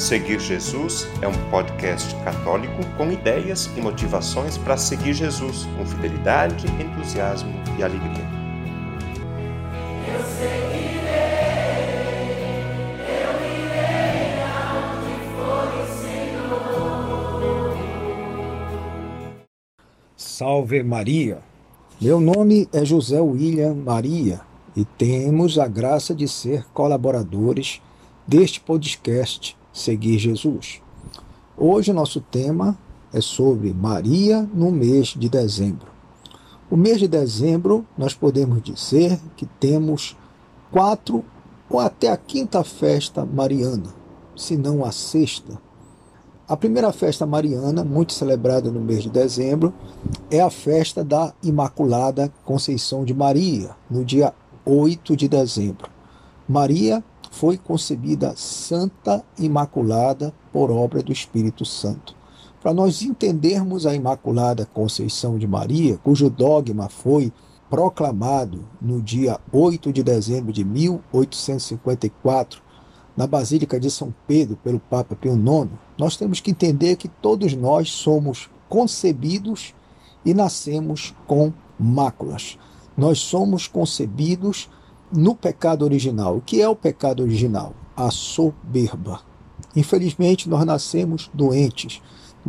Seguir 0.00 0.40
Jesus 0.40 1.06
é 1.20 1.28
um 1.28 1.50
podcast 1.50 2.14
católico 2.24 2.82
com 2.96 3.12
ideias 3.12 3.68
e 3.76 3.82
motivações 3.82 4.56
para 4.56 4.78
seguir 4.78 5.12
Jesus 5.12 5.66
com 5.76 5.84
fidelidade, 5.84 6.66
entusiasmo 6.82 7.52
e 7.78 7.82
alegria. 7.82 8.24
Eu 10.08 10.24
seguirei, 10.24 11.10
eu 13.10 13.32
irei 13.44 14.40
for 15.36 15.68
o 15.68 15.84
Senhor. 16.00 17.76
Salve 20.16 20.82
Maria! 20.82 21.42
Meu 22.00 22.18
nome 22.18 22.66
é 22.72 22.86
José 22.86 23.20
William 23.20 23.74
Maria 23.74 24.40
e 24.74 24.82
temos 24.82 25.58
a 25.58 25.68
graça 25.68 26.14
de 26.14 26.26
ser 26.26 26.64
colaboradores 26.72 27.82
deste 28.26 28.62
podcast 28.62 29.59
Seguir 29.72 30.18
Jesus. 30.18 30.82
Hoje 31.56 31.92
nosso 31.92 32.20
tema 32.20 32.76
é 33.12 33.20
sobre 33.20 33.72
Maria 33.72 34.48
no 34.52 34.72
mês 34.72 35.08
de 35.08 35.28
dezembro. 35.28 35.86
O 36.68 36.76
mês 36.76 36.98
de 36.98 37.06
dezembro 37.06 37.86
nós 37.96 38.12
podemos 38.12 38.60
dizer 38.62 39.20
que 39.36 39.46
temos 39.46 40.16
quatro 40.72 41.24
ou 41.68 41.78
até 41.78 42.08
a 42.08 42.16
quinta 42.16 42.64
festa 42.64 43.24
mariana, 43.24 43.94
se 44.36 44.56
não 44.56 44.84
a 44.84 44.90
sexta. 44.90 45.60
A 46.48 46.56
primeira 46.56 46.92
festa 46.92 47.24
mariana, 47.24 47.84
muito 47.84 48.12
celebrada 48.12 48.72
no 48.72 48.80
mês 48.80 49.04
de 49.04 49.08
dezembro, 49.08 49.72
é 50.28 50.40
a 50.40 50.50
festa 50.50 51.04
da 51.04 51.32
Imaculada 51.44 52.32
Conceição 52.44 53.04
de 53.04 53.14
Maria, 53.14 53.70
no 53.88 54.04
dia 54.04 54.34
8 54.64 55.16
de 55.16 55.28
dezembro. 55.28 55.88
Maria 56.48 57.04
foi 57.30 57.56
concebida 57.56 58.34
santa, 58.36 59.24
imaculada 59.38 60.34
por 60.52 60.70
obra 60.70 61.02
do 61.02 61.12
Espírito 61.12 61.64
Santo. 61.64 62.14
Para 62.60 62.74
nós 62.74 63.00
entendermos 63.00 63.86
a 63.86 63.94
Imaculada 63.94 64.66
Conceição 64.66 65.38
de 65.38 65.46
Maria, 65.46 65.96
cujo 65.98 66.28
dogma 66.28 66.90
foi 66.90 67.32
proclamado 67.70 68.64
no 68.82 69.00
dia 69.00 69.40
8 69.52 69.92
de 69.92 70.02
dezembro 70.02 70.52
de 70.52 70.64
1854, 70.64 72.60
na 73.16 73.26
Basílica 73.26 73.80
de 73.80 73.90
São 73.90 74.14
Pedro, 74.26 74.56
pelo 74.56 74.80
Papa 74.80 75.14
Pio 75.14 75.34
IX, 75.34 75.70
nós 75.96 76.16
temos 76.16 76.40
que 76.40 76.50
entender 76.50 76.96
que 76.96 77.08
todos 77.08 77.54
nós 77.54 77.90
somos 77.90 78.50
concebidos 78.68 79.74
e 80.24 80.34
nascemos 80.34 81.14
com 81.26 81.52
máculas. 81.78 82.58
Nós 82.96 83.20
somos 83.20 83.66
concebidos 83.66 84.68
no 85.12 85.34
pecado 85.34 85.84
original. 85.84 86.36
O 86.36 86.40
que 86.40 86.60
é 86.60 86.68
o 86.68 86.76
pecado 86.76 87.22
original? 87.22 87.74
A 87.96 88.10
soberba. 88.10 89.20
Infelizmente, 89.74 90.48
nós 90.48 90.64
nascemos 90.64 91.30
doentes. 91.32 92.00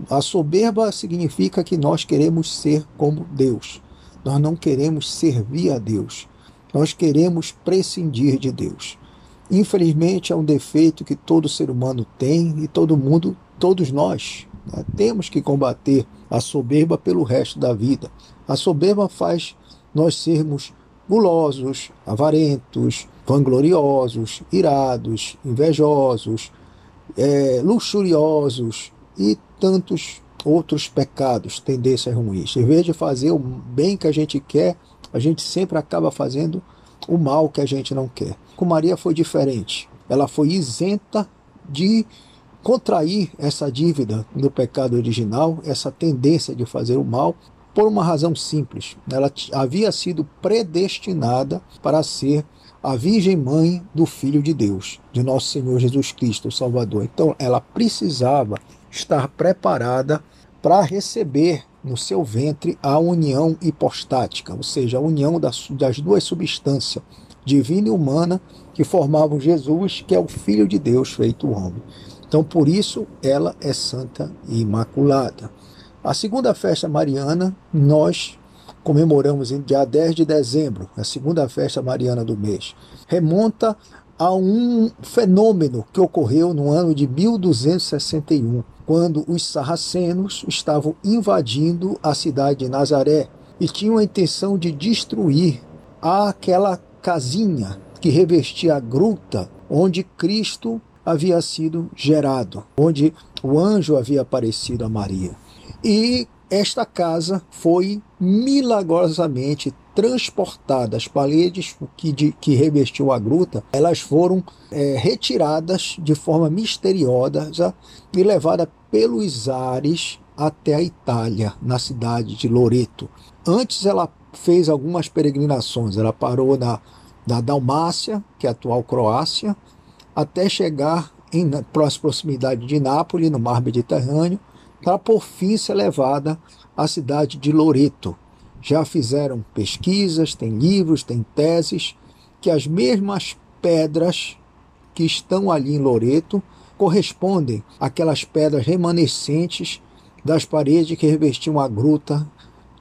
A 0.09 0.22
soberba 0.22 0.92
significa 0.92 1.64
que 1.64 1.78
nós 1.78 2.06
queremos 2.06 2.54
ser 2.54 2.86
como 2.98 3.26
Deus. 3.32 3.82
Nós 4.23 4.39
não 4.39 4.56
queremos 4.56 5.12
servir 5.12 5.72
a 5.72 5.78
Deus. 5.78 6.28
Nós 6.73 6.94
queremos 6.94 7.52
prescindir 7.52 8.39
de 8.39 8.52
Deus. 8.52 8.98
Infelizmente, 9.50 10.32
é 10.32 10.36
um 10.36 10.45
defeito 10.45 11.04
que 11.04 11.16
todo 11.16 11.50
ser 11.50 11.70
humano 11.70 12.06
tem 12.17 12.64
e 12.64 12.67
todo 12.67 12.95
mundo, 12.95 13.36
todos 13.59 13.92
nós, 13.92 14.48
né, 14.72 14.86
temos 14.95 15.28
que 15.28 15.42
combater 15.42 16.06
a 16.30 16.39
soberba 16.39 16.98
pelo 16.98 17.23
resto 17.23 17.59
da 17.59 17.73
vida. 17.73 18.09
A 18.48 18.56
soberba 18.56 19.09
faz 19.09 19.56
nós 19.94 20.16
sermos 20.16 20.73
gulosos, 21.10 21.92
avarentos, 22.06 23.08
vangloriosos, 23.26 24.42
irados, 24.52 25.38
invejosos, 25.44 26.52
é, 27.18 27.62
luxuriosos 27.64 28.92
e 29.18 29.38
tantos 29.60 30.22
outros 30.44 30.88
pecados, 30.88 31.60
tendências 31.60 32.16
ruins. 32.16 32.56
Em 32.56 32.66
vez 32.66 32.86
de 32.86 32.94
fazer 32.94 33.32
o 33.32 33.40
bem 33.40 33.96
que 33.96 34.08
a 34.08 34.11
gente 34.11 34.40
quer, 34.40 34.76
a 35.14 35.20
gente 35.20 35.42
sempre 35.42 35.78
acaba 35.78 36.11
fazendo 36.11 36.61
o 37.08 37.17
mal 37.17 37.50
que 37.50 37.61
a 37.61 37.66
gente 37.66 37.94
não 37.94 38.08
quer. 38.08 38.36
Com 38.56 38.66
Maria 38.66 38.98
foi 38.98 39.14
diferente. 39.14 39.90
Ela 40.10 40.28
foi 40.28 40.50
isenta 40.50 41.28
de 41.70 42.06
contrair 42.64 43.32
essa 43.38 43.72
dívida 43.72 44.26
do 44.36 44.52
pecado 44.52 44.95
original, 44.95 45.60
essa 45.66 45.92
tendência 45.92 46.56
de 46.56 46.66
fazer 46.66 46.98
o 46.98 47.04
mal, 47.04 47.36
por 47.73 47.87
uma 47.87 48.04
razão 48.04 48.36
simples. 48.36 48.98
Ela 49.11 49.32
havia 49.54 49.92
sido 49.92 50.27
predestinada 50.42 51.61
para 51.82 52.04
ser 52.04 52.45
a 52.83 52.95
Virgem 52.95 53.37
Mãe 53.37 53.83
do 53.93 54.05
Filho 54.05 54.42
de 54.42 54.54
Deus, 54.54 54.99
de 55.14 55.21
nosso 55.21 55.52
Senhor 55.52 55.80
Jesus 55.80 56.11
Cristo, 56.11 56.48
o 56.48 56.52
Salvador. 56.52 57.04
Então, 57.04 57.36
ela 57.37 57.61
precisava 57.61 58.58
estar 58.89 59.27
preparada 59.27 60.23
para 60.61 60.81
receber 60.81 61.64
no 61.83 61.95
seu 61.95 62.23
ventre 62.23 62.77
a 62.81 62.98
união 62.98 63.55
hipostática, 63.61 64.54
ou 64.54 64.64
seja, 64.64 64.98
a 64.98 65.02
união 65.02 65.39
das, 65.39 65.67
das 65.71 65.99
duas 65.99 66.23
substâncias, 66.23 67.04
divina 67.45 67.87
e 67.87 67.92
humana, 67.92 68.42
que 68.73 68.83
formavam 68.83 69.39
Jesus, 69.39 70.04
que 70.08 70.15
é 70.15 70.20
o 70.20 70.27
Filho 70.27 70.67
de 70.67 70.80
Deus 70.80 71.11
feito 71.14 71.49
homem. 71.49 71.81
Então, 72.27 72.43
por 72.43 72.67
isso, 72.67 73.05
ela 73.21 73.55
é 73.60 73.73
santa 73.73 74.31
e 74.48 74.61
imaculada. 74.61 75.52
A 76.04 76.16
segunda 76.16 76.56
festa 76.56 76.89
mariana 76.89 77.56
nós 77.72 78.36
comemoramos 78.84 79.52
em 79.52 79.62
dia 79.62 79.86
10 79.86 80.16
de 80.16 80.26
dezembro, 80.26 80.89
a 80.98 81.04
segunda 81.04 81.48
festa 81.48 81.80
mariana 81.80 82.26
do 82.26 82.36
mês. 82.36 82.73
Remonta 83.06 83.78
a 84.17 84.34
um 84.34 84.90
fenômeno 85.04 85.86
que 85.94 86.02
ocorreu 86.02 86.56
no 86.56 86.72
ano 86.72 86.95
de 86.95 87.08
1261, 87.08 88.64
quando 88.84 89.23
os 89.28 89.45
sarracenos 89.45 90.44
estavam 90.48 90.95
invadindo 91.04 92.00
a 92.02 92.16
cidade 92.16 92.66
de 92.66 92.70
Nazaré 92.70 93.28
e 93.60 93.67
tinham 93.67 94.00
a 94.00 94.04
intenção 94.04 94.58
de 94.58 94.72
destruir 94.72 95.61
aquela 96.02 96.82
casinha 97.00 97.78
que 98.00 98.10
revestia 98.10 98.73
a 98.73 98.80
gruta 98.80 99.48
onde 99.70 100.04
Cristo 100.04 100.82
havia 101.06 101.40
sido 101.44 101.92
gerado, 101.95 102.64
onde 102.76 103.14
o 103.44 103.60
anjo 103.60 103.98
havia 103.98 104.22
aparecido 104.22 104.84
a 104.84 104.90
Maria. 104.90 105.36
E 105.83 106.27
esta 106.49 106.86
casa 106.86 107.42
foi 107.49 108.02
milagrosamente 108.19 109.73
transportada. 109.95 110.97
As 110.97 111.08
paredes 111.08 111.75
que, 111.97 112.11
de, 112.11 112.31
que 112.39 112.55
revestiu 112.55 113.11
a 113.11 113.19
gruta, 113.19 113.64
elas 113.71 113.99
foram 113.99 114.43
é, 114.69 114.95
retiradas 114.97 115.95
de 115.99 116.14
forma 116.14 116.49
misteriosa 116.49 117.73
e 118.14 118.23
levadas 118.23 118.67
pelos 118.92 119.47
ares 119.47 120.19
até 120.36 120.73
a 120.75 120.81
Itália, 120.81 121.53
na 121.61 121.80
cidade 121.80 122.36
de 122.36 122.48
Loreto. 122.48 123.09
Antes 123.45 123.86
ela 123.86 124.09
fez 124.33 124.69
algumas 124.69 125.08
peregrinações. 125.08 125.98
Ela 125.98 126.13
parou 126.13 126.58
na, 126.58 126.80
na 127.27 127.42
Dalmácia, 127.42 128.24
que 128.39 128.48
é 128.48 128.50
a 128.50 128.51
atual 128.51 128.83
Croácia, 128.83 129.56
até 130.15 130.50
chegar 130.50 131.12
em 131.33 131.50
proximidade 131.71 132.65
de 132.65 132.80
Nápoles, 132.80 133.30
no 133.30 133.39
mar 133.39 133.62
Mediterrâneo, 133.62 134.39
para 134.83 135.00
fim 135.19 135.57
ser 135.57 135.75
levada 135.75 136.39
à 136.75 136.88
cidade 136.88 137.38
de 137.38 137.51
Loreto. 137.51 138.15
Já 138.62 138.86
fizeram 138.86 139.44
pesquisas, 139.53 140.36
tem 140.36 140.57
livros, 140.57 141.03
tem 141.03 141.25
teses, 141.36 141.95
que 142.39 142.50
as 142.50 142.68
mesmas 142.68 143.38
pedras 143.62 144.38
que 144.94 145.03
estão 145.03 145.51
ali 145.51 145.75
em 145.75 145.80
Loreto 145.80 146.42
correspondem 146.77 147.63
àquelas 147.80 148.24
pedras 148.24 148.65
remanescentes 148.65 149.81
das 150.25 150.45
paredes 150.45 150.98
que 150.98 151.07
revestiam 151.07 151.59
a 151.59 151.68
gruta 151.68 152.27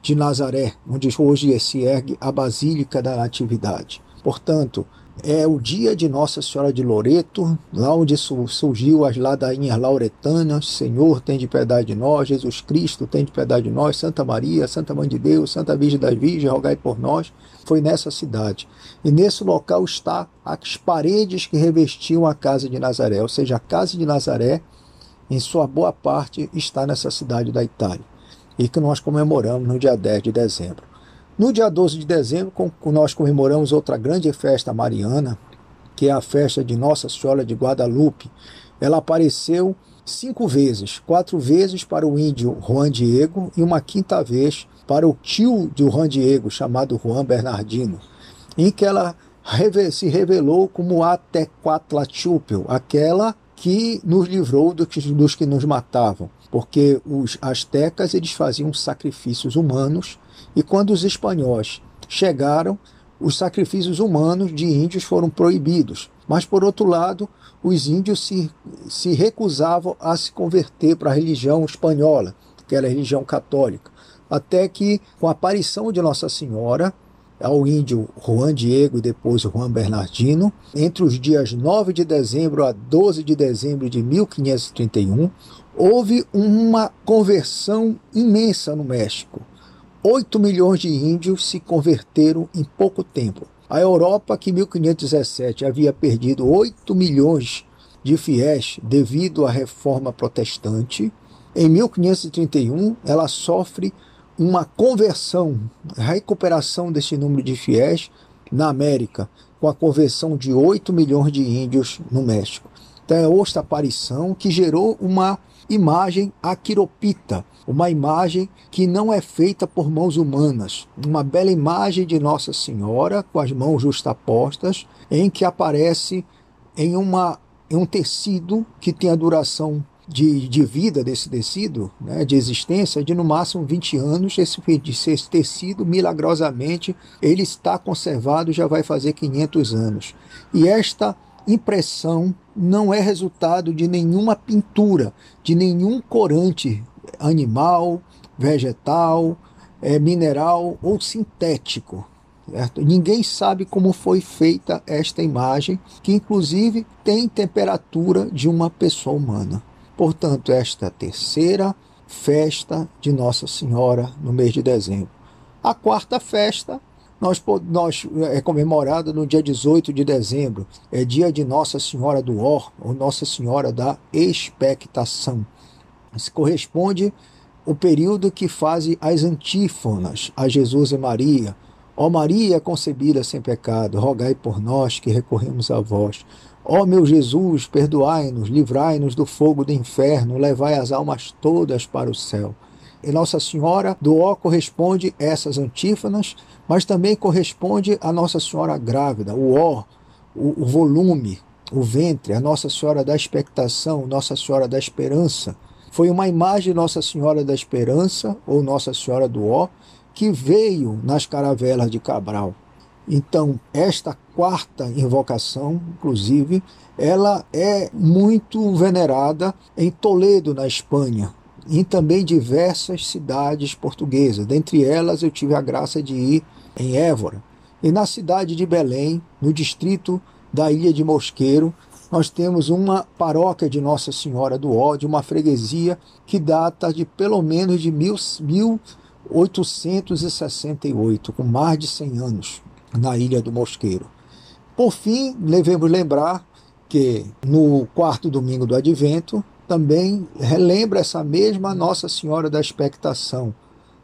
de 0.01 0.15
Nazaré, 0.15 0.73
onde 0.89 1.09
hoje 1.17 1.59
se 1.59 1.83
ergue 1.83 2.17
a 2.19 2.31
Basílica 2.31 3.01
da 3.01 3.15
Natividade. 3.15 4.01
Portanto, 4.23 4.85
é 5.23 5.45
o 5.45 5.59
dia 5.59 5.95
de 5.95 6.09
Nossa 6.09 6.41
Senhora 6.41 6.73
de 6.73 6.81
Loreto, 6.81 7.57
lá 7.73 7.93
onde 7.93 8.15
surgiu 8.17 9.05
as 9.05 9.17
ladainhas 9.17 9.77
lauretanas, 9.77 10.67
Senhor, 10.67 11.21
tem 11.21 11.37
de 11.37 11.47
piedade 11.47 11.87
de 11.87 11.95
nós, 11.95 12.27
Jesus 12.27 12.61
Cristo, 12.61 13.05
tem 13.05 13.25
de 13.25 13.31
piedade 13.31 13.63
de 13.63 13.71
nós, 13.71 13.97
Santa 13.97 14.23
Maria, 14.23 14.67
Santa 14.67 14.95
Mãe 14.95 15.07
de 15.07 15.19
Deus, 15.19 15.51
Santa 15.51 15.75
Virgem 15.75 15.99
das 15.99 16.15
Virgens, 16.15 16.51
rogai 16.51 16.75
por 16.75 16.99
nós. 16.99 17.31
Foi 17.65 17.81
nessa 17.81 18.09
cidade. 18.09 18.67
E 19.03 19.11
nesse 19.11 19.43
local 19.43 19.83
está 19.83 20.27
as 20.43 20.77
paredes 20.77 21.45
que 21.45 21.57
revestiam 21.57 22.25
a 22.25 22.33
casa 22.33 22.67
de 22.67 22.79
Nazaré, 22.79 23.21
ou 23.21 23.29
seja, 23.29 23.57
a 23.57 23.59
casa 23.59 23.97
de 23.97 24.05
Nazaré, 24.05 24.61
em 25.29 25.39
sua 25.39 25.67
boa 25.67 25.93
parte, 25.93 26.49
está 26.53 26.87
nessa 26.87 27.11
cidade 27.11 27.51
da 27.51 27.63
Itália, 27.63 28.05
e 28.57 28.67
que 28.67 28.79
nós 28.79 28.99
comemoramos 28.99 29.67
no 29.67 29.77
dia 29.77 29.95
10 29.95 30.23
de 30.23 30.31
dezembro. 30.31 30.90
No 31.41 31.51
dia 31.51 31.69
12 31.69 31.97
de 31.97 32.05
dezembro, 32.05 32.53
nós 32.85 33.15
comemoramos 33.15 33.71
outra 33.71 33.97
grande 33.97 34.31
festa 34.31 34.71
mariana, 34.71 35.39
que 35.95 36.07
é 36.07 36.11
a 36.11 36.21
festa 36.21 36.63
de 36.63 36.77
Nossa 36.77 37.09
Senhora 37.09 37.43
de 37.43 37.55
Guadalupe. 37.55 38.29
Ela 38.79 38.97
apareceu 38.97 39.75
cinco 40.05 40.47
vezes, 40.47 40.99
quatro 40.99 41.39
vezes 41.39 41.83
para 41.83 42.05
o 42.05 42.19
índio 42.19 42.55
Juan 42.61 42.91
Diego 42.91 43.51
e 43.57 43.63
uma 43.63 43.81
quinta 43.81 44.23
vez 44.23 44.67
para 44.85 45.07
o 45.07 45.17
tio 45.19 45.67
de 45.73 45.83
Juan 45.83 46.07
Diego, 46.07 46.51
chamado 46.51 47.01
Juan 47.03 47.25
Bernardino, 47.25 47.99
em 48.55 48.69
que 48.69 48.85
ela 48.85 49.15
se 49.91 50.09
revelou 50.09 50.67
como 50.67 51.03
Atequatlatúpel, 51.03 52.65
aquela 52.67 53.35
que 53.55 53.99
nos 54.03 54.27
livrou 54.27 54.75
dos 54.75 55.33
que 55.33 55.47
nos 55.47 55.65
matavam, 55.65 56.29
porque 56.51 57.01
os 57.05 57.37
astecas 57.41 58.13
eles 58.13 58.33
faziam 58.33 58.73
sacrifícios 58.73 59.55
humanos 59.55 60.19
e 60.55 60.61
quando 60.61 60.91
os 60.91 61.03
espanhóis 61.03 61.81
chegaram, 62.09 62.77
os 63.19 63.37
sacrifícios 63.37 63.99
humanos 63.99 64.53
de 64.53 64.65
índios 64.65 65.03
foram 65.03 65.29
proibidos. 65.29 66.11
Mas, 66.27 66.45
por 66.45 66.63
outro 66.63 66.85
lado, 66.85 67.29
os 67.63 67.87
índios 67.87 68.25
se, 68.25 68.51
se 68.89 69.13
recusavam 69.13 69.95
a 69.99 70.15
se 70.17 70.31
converter 70.31 70.95
para 70.95 71.11
a 71.11 71.13
religião 71.13 71.63
espanhola, 71.63 72.35
que 72.67 72.75
era 72.75 72.87
a 72.87 72.89
religião 72.89 73.23
católica. 73.23 73.91
Até 74.29 74.67
que, 74.67 74.99
com 75.19 75.27
a 75.27 75.31
aparição 75.31 75.91
de 75.91 76.01
Nossa 76.01 76.27
Senhora, 76.29 76.93
ao 77.41 77.65
índio 77.65 78.07
Juan 78.25 78.53
Diego 78.53 78.97
e 78.97 79.01
depois 79.01 79.41
Juan 79.41 79.71
Bernardino, 79.71 80.51
entre 80.75 81.03
os 81.03 81.19
dias 81.19 81.53
9 81.53 81.93
de 81.93 82.05
dezembro 82.05 82.65
a 82.65 82.71
12 82.71 83.23
de 83.23 83.35
dezembro 83.35 83.89
de 83.89 84.01
1531, 84.01 85.29
houve 85.75 86.25
uma 86.33 86.91
conversão 87.05 87.99
imensa 88.13 88.75
no 88.75 88.83
México. 88.83 89.41
8 90.03 90.39
milhões 90.39 90.79
de 90.79 90.89
índios 90.89 91.47
se 91.47 91.59
converteram 91.59 92.49
em 92.55 92.63
pouco 92.63 93.03
tempo. 93.03 93.47
A 93.69 93.79
Europa, 93.79 94.37
que 94.37 94.49
em 94.49 94.53
1517 94.53 95.65
havia 95.65 95.93
perdido 95.93 96.47
8 96.47 96.93
milhões 96.95 97.65
de 98.03 98.17
fiéis 98.17 98.79
devido 98.81 99.45
à 99.45 99.51
reforma 99.51 100.11
protestante, 100.11 101.11
em 101.55 101.69
1531 101.69 102.95
ela 103.05 103.27
sofre 103.27 103.93
uma 104.37 104.65
conversão, 104.65 105.59
recuperação 105.95 106.91
desse 106.91 107.17
número 107.17 107.43
de 107.43 107.55
fiéis 107.55 108.09
na 108.51 108.69
América, 108.69 109.29
com 109.59 109.67
a 109.67 109.73
conversão 109.73 110.35
de 110.35 110.51
8 110.51 110.91
milhões 110.91 111.31
de 111.31 111.41
índios 111.41 112.01
no 112.11 112.23
México. 112.23 112.69
Então 113.05 113.17
é 113.17 113.41
esta 113.41 113.59
aparição 113.59 114.33
que 114.33 114.49
gerou 114.49 114.97
uma 114.99 115.37
imagem 115.69 116.33
aquiropita, 116.41 117.45
uma 117.67 117.89
imagem 117.89 118.49
que 118.69 118.87
não 118.87 119.13
é 119.13 119.21
feita 119.21 119.67
por 119.67 119.89
mãos 119.89 120.17
humanas, 120.17 120.87
uma 121.05 121.23
bela 121.23 121.51
imagem 121.51 122.05
de 122.05 122.19
Nossa 122.19 122.51
Senhora 122.51 123.23
com 123.23 123.39
as 123.39 123.51
mãos 123.51 123.81
justapostas, 123.81 124.87
em 125.09 125.29
que 125.29 125.45
aparece 125.45 126.25
em, 126.75 126.95
uma, 126.95 127.39
em 127.69 127.75
um 127.75 127.85
tecido 127.85 128.65
que 128.79 128.91
tem 128.91 129.09
a 129.09 129.15
duração 129.15 129.83
de, 130.11 130.47
de 130.49 130.65
vida 130.65 131.03
desse 131.03 131.29
tecido, 131.29 131.89
né, 131.99 132.25
de 132.25 132.35
existência, 132.35 133.03
de 133.03 133.15
no 133.15 133.23
máximo 133.23 133.65
20 133.65 133.97
anos. 133.97 134.37
Esse, 134.37 134.61
esse 135.09 135.29
tecido, 135.29 135.85
milagrosamente, 135.85 136.95
ele 137.21 137.43
está 137.43 137.77
conservado, 137.77 138.51
já 138.51 138.67
vai 138.67 138.83
fazer 138.83 139.13
500 139.13 139.73
anos. 139.73 140.15
E 140.53 140.67
esta 140.67 141.15
impressão 141.47 142.35
não 142.55 142.93
é 142.93 142.99
resultado 142.99 143.73
de 143.73 143.87
nenhuma 143.87 144.35
pintura, 144.35 145.13
de 145.41 145.55
nenhum 145.55 146.01
corante 146.01 146.83
animal, 147.17 148.01
vegetal, 148.37 149.37
é, 149.81 149.97
mineral 149.97 150.77
ou 150.81 150.99
sintético. 150.99 152.05
Certo? 152.49 152.81
Ninguém 152.81 153.23
sabe 153.23 153.63
como 153.63 153.93
foi 153.93 154.19
feita 154.19 154.83
esta 154.85 155.23
imagem, 155.23 155.79
que 156.03 156.11
inclusive 156.11 156.85
tem 157.03 157.29
temperatura 157.29 158.29
de 158.29 158.49
uma 158.49 158.69
pessoa 158.69 159.15
humana. 159.15 159.63
Portanto, 160.01 160.51
esta 160.51 160.89
terceira 160.89 161.75
festa 162.07 162.89
de 162.99 163.13
Nossa 163.13 163.45
Senhora 163.45 164.09
no 164.19 164.33
mês 164.33 164.51
de 164.51 164.63
dezembro. 164.63 165.11
A 165.61 165.75
quarta 165.75 166.19
festa 166.19 166.81
nós, 167.21 167.39
nós, 167.69 168.07
é 168.31 168.41
comemorada 168.41 169.13
no 169.13 169.27
dia 169.27 169.43
18 169.43 169.93
de 169.93 170.03
dezembro, 170.03 170.65
é 170.91 171.05
dia 171.05 171.31
de 171.31 171.45
Nossa 171.45 171.77
Senhora 171.77 172.19
do 172.19 172.43
Or, 172.43 172.71
ou 172.81 172.95
Nossa 172.95 173.27
Senhora 173.27 173.71
da 173.71 173.95
Expectação. 174.11 175.45
Isso 176.15 176.33
corresponde 176.33 177.13
o 177.63 177.75
período 177.75 178.31
que 178.31 178.47
fazem 178.47 178.97
as 178.99 179.23
antífonas 179.23 180.31
a 180.35 180.47
Jesus 180.47 180.93
e 180.93 180.97
Maria. 180.97 181.55
Ó 181.95 182.09
Maria 182.09 182.59
concebida 182.59 183.23
sem 183.23 183.39
pecado, 183.39 183.99
rogai 183.99 184.33
por 184.33 184.59
nós 184.59 184.99
que 184.99 185.11
recorremos 185.11 185.69
a 185.69 185.79
vós. 185.79 186.25
Ó 186.63 186.85
meu 186.85 187.05
Jesus, 187.05 187.65
perdoai-nos, 187.65 188.49
livrai-nos 188.49 189.15
do 189.15 189.25
fogo 189.25 189.65
do 189.65 189.71
inferno, 189.71 190.37
levai 190.37 190.75
as 190.75 190.91
almas 190.91 191.33
todas 191.41 191.85
para 191.85 192.09
o 192.09 192.15
céu. 192.15 192.53
E 193.03 193.11
Nossa 193.11 193.39
Senhora 193.39 193.97
do 193.99 194.19
Ó 194.19 194.35
corresponde 194.35 195.13
a 195.19 195.23
essas 195.23 195.57
antífonas, 195.57 196.35
mas 196.67 196.85
também 196.85 197.15
corresponde 197.15 197.97
a 197.99 198.13
Nossa 198.13 198.39
Senhora 198.39 198.77
grávida, 198.77 199.33
o 199.33 199.55
Ó, 199.55 199.83
o, 200.35 200.61
o 200.61 200.65
volume, 200.65 201.39
o 201.71 201.81
ventre, 201.81 202.33
a 202.33 202.39
Nossa 202.39 202.69
Senhora 202.69 203.03
da 203.03 203.15
expectação, 203.15 204.05
Nossa 204.05 204.35
Senhora 204.35 204.67
da 204.67 204.77
esperança. 204.77 205.55
Foi 205.91 206.09
uma 206.09 206.27
imagem 206.27 206.71
de 206.71 206.73
Nossa 206.73 207.01
Senhora 207.01 207.43
da 207.43 207.53
Esperança, 207.53 208.37
ou 208.47 208.61
Nossa 208.61 208.93
Senhora 208.93 209.27
do 209.27 209.47
Ó, 209.49 209.67
que 210.13 210.31
veio 210.31 210.99
nas 211.03 211.25
caravelas 211.25 211.89
de 211.89 211.99
Cabral. 211.99 212.53
Então, 213.07 213.59
esta 213.73 214.15
quarta 214.35 214.85
invocação, 214.85 215.81
inclusive, 215.97 216.61
ela 216.97 217.43
é 217.51 217.89
muito 217.93 218.75
venerada 218.75 219.53
em 219.75 219.89
Toledo, 219.89 220.53
na 220.53 220.67
Espanha, 220.67 221.33
e 221.67 221.83
também 221.83 222.23
diversas 222.23 223.07
cidades 223.07 223.73
portuguesas. 223.73 224.45
Dentre 224.45 224.85
elas, 224.85 225.23
eu 225.23 225.31
tive 225.31 225.55
a 225.55 225.61
graça 225.61 226.01
de 226.01 226.13
ir 226.13 226.43
em 226.77 226.95
Évora. 226.95 227.43
E 227.81 227.91
na 227.91 228.05
cidade 228.05 228.55
de 228.55 228.65
Belém, 228.65 229.21
no 229.41 229.51
distrito 229.51 230.21
da 230.53 230.71
Ilha 230.71 230.93
de 230.93 231.03
Mosqueiro, 231.03 231.73
nós 232.11 232.29
temos 232.29 232.69
uma 232.69 233.07
paróquia 233.17 233.69
de 233.69 233.81
Nossa 233.81 234.11
Senhora 234.11 234.59
do 234.59 234.75
Ó, 234.75 234.95
de 234.95 235.07
uma 235.07 235.23
freguesia 235.23 235.97
que 236.25 236.39
data 236.39 236.93
de 236.93 237.05
pelo 237.05 237.41
menos 237.41 237.81
de 237.81 237.91
mil, 237.91 238.15
1868, 239.31 241.33
com 241.33 241.43
mais 241.43 241.79
de 241.79 241.87
100 241.87 242.19
anos 242.19 242.61
na 242.97 243.17
Ilha 243.17 243.41
do 243.41 243.51
Mosqueiro. 243.51 244.05
Por 244.75 244.91
fim, 244.91 245.35
devemos 245.37 245.89
lembrar 245.89 246.45
que 246.89 247.25
no 247.45 247.87
quarto 247.93 248.29
domingo 248.29 248.65
do 248.65 248.75
Advento 248.75 249.43
também 249.67 250.27
relembra 250.37 250.99
essa 250.99 251.23
mesma 251.23 251.73
Nossa 251.73 252.09
Senhora 252.09 252.49
da 252.49 252.59
Expectação, 252.59 253.53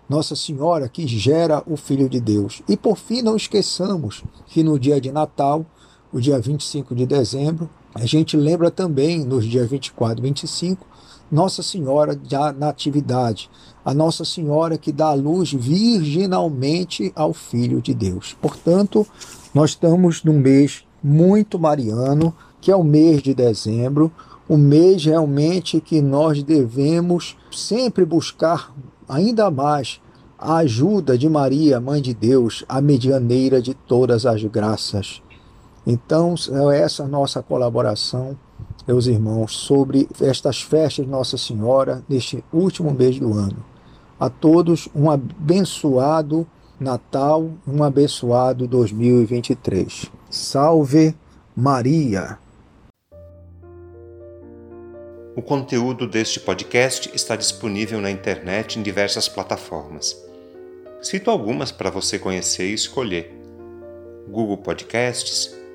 Nossa 0.07 0.35
Senhora 0.35 0.87
que 0.87 1.05
gera 1.05 1.61
o 1.67 1.75
Filho 1.75 2.07
de 2.07 2.21
Deus. 2.21 2.61
E 2.69 2.77
por 2.77 2.97
fim, 2.97 3.21
não 3.21 3.35
esqueçamos 3.35 4.23
que 4.45 4.63
no 4.63 4.79
dia 4.79 5.01
de 5.01 5.11
Natal, 5.11 5.65
o 6.13 6.21
dia 6.21 6.39
25 6.39 6.95
de 6.95 7.05
dezembro, 7.05 7.69
a 7.93 8.05
gente 8.05 8.37
lembra 8.37 8.71
também 8.71 9.25
nos 9.25 9.45
dias 9.45 9.69
24 9.69 10.19
e 10.19 10.29
25 10.29 10.87
nossa 11.31 11.61
Senhora 11.61 12.15
da 12.15 12.51
Natividade, 12.51 13.49
a 13.83 13.93
Nossa 13.93 14.25
Senhora 14.25 14.77
que 14.77 14.91
dá 14.91 15.07
a 15.07 15.13
luz 15.13 15.53
virginalmente 15.53 17.11
ao 17.15 17.33
Filho 17.33 17.81
de 17.81 17.93
Deus. 17.93 18.35
Portanto, 18.41 19.05
nós 19.53 19.71
estamos 19.71 20.23
num 20.23 20.39
mês 20.39 20.83
muito 21.03 21.59
mariano, 21.59 22.33
que 22.59 22.71
é 22.71 22.75
o 22.75 22.83
mês 22.83 23.21
de 23.21 23.33
dezembro, 23.33 24.11
o 24.47 24.57
mês 24.57 25.03
realmente 25.05 25.81
que 25.81 26.01
nós 26.01 26.41
devemos 26.41 27.37
sempre 27.51 28.05
buscar 28.05 28.73
ainda 29.07 29.51
mais 29.51 29.99
a 30.37 30.57
ajuda 30.57 31.17
de 31.17 31.27
Maria, 31.27 31.79
Mãe 31.79 32.01
de 32.01 32.13
Deus, 32.13 32.63
a 32.69 32.79
medianeira 32.79 33.61
de 33.61 33.73
todas 33.73 34.25
as 34.25 34.43
graças. 34.43 35.21
Então, 35.87 36.35
é 36.71 36.81
essa 36.81 37.07
nossa 37.07 37.41
colaboração 37.41 38.37
meus 38.87 39.05
irmãos, 39.05 39.53
sobre 39.53 40.07
estas 40.21 40.61
festas 40.61 41.05
de 41.05 41.11
Nossa 41.11 41.37
Senhora 41.37 42.01
neste 42.07 42.43
último 42.53 42.93
mês 42.93 43.19
do 43.19 43.33
ano. 43.33 43.65
A 44.17 44.29
todos 44.29 44.87
um 44.95 45.11
abençoado 45.11 46.47
Natal, 46.79 47.51
um 47.67 47.83
abençoado 47.83 48.67
2023. 48.67 50.05
Salve 50.29 51.13
Maria! 51.55 52.39
O 55.35 55.41
conteúdo 55.41 56.07
deste 56.07 56.39
podcast 56.39 57.11
está 57.13 57.35
disponível 57.35 57.99
na 57.99 58.09
internet 58.09 58.79
em 58.79 58.81
diversas 58.81 59.27
plataformas. 59.27 60.15
Cito 61.01 61.29
algumas 61.29 61.71
para 61.71 61.91
você 61.91 62.17
conhecer 62.17 62.69
e 62.69 62.73
escolher: 62.73 63.35
Google 64.27 64.57
Podcasts, 64.57 65.56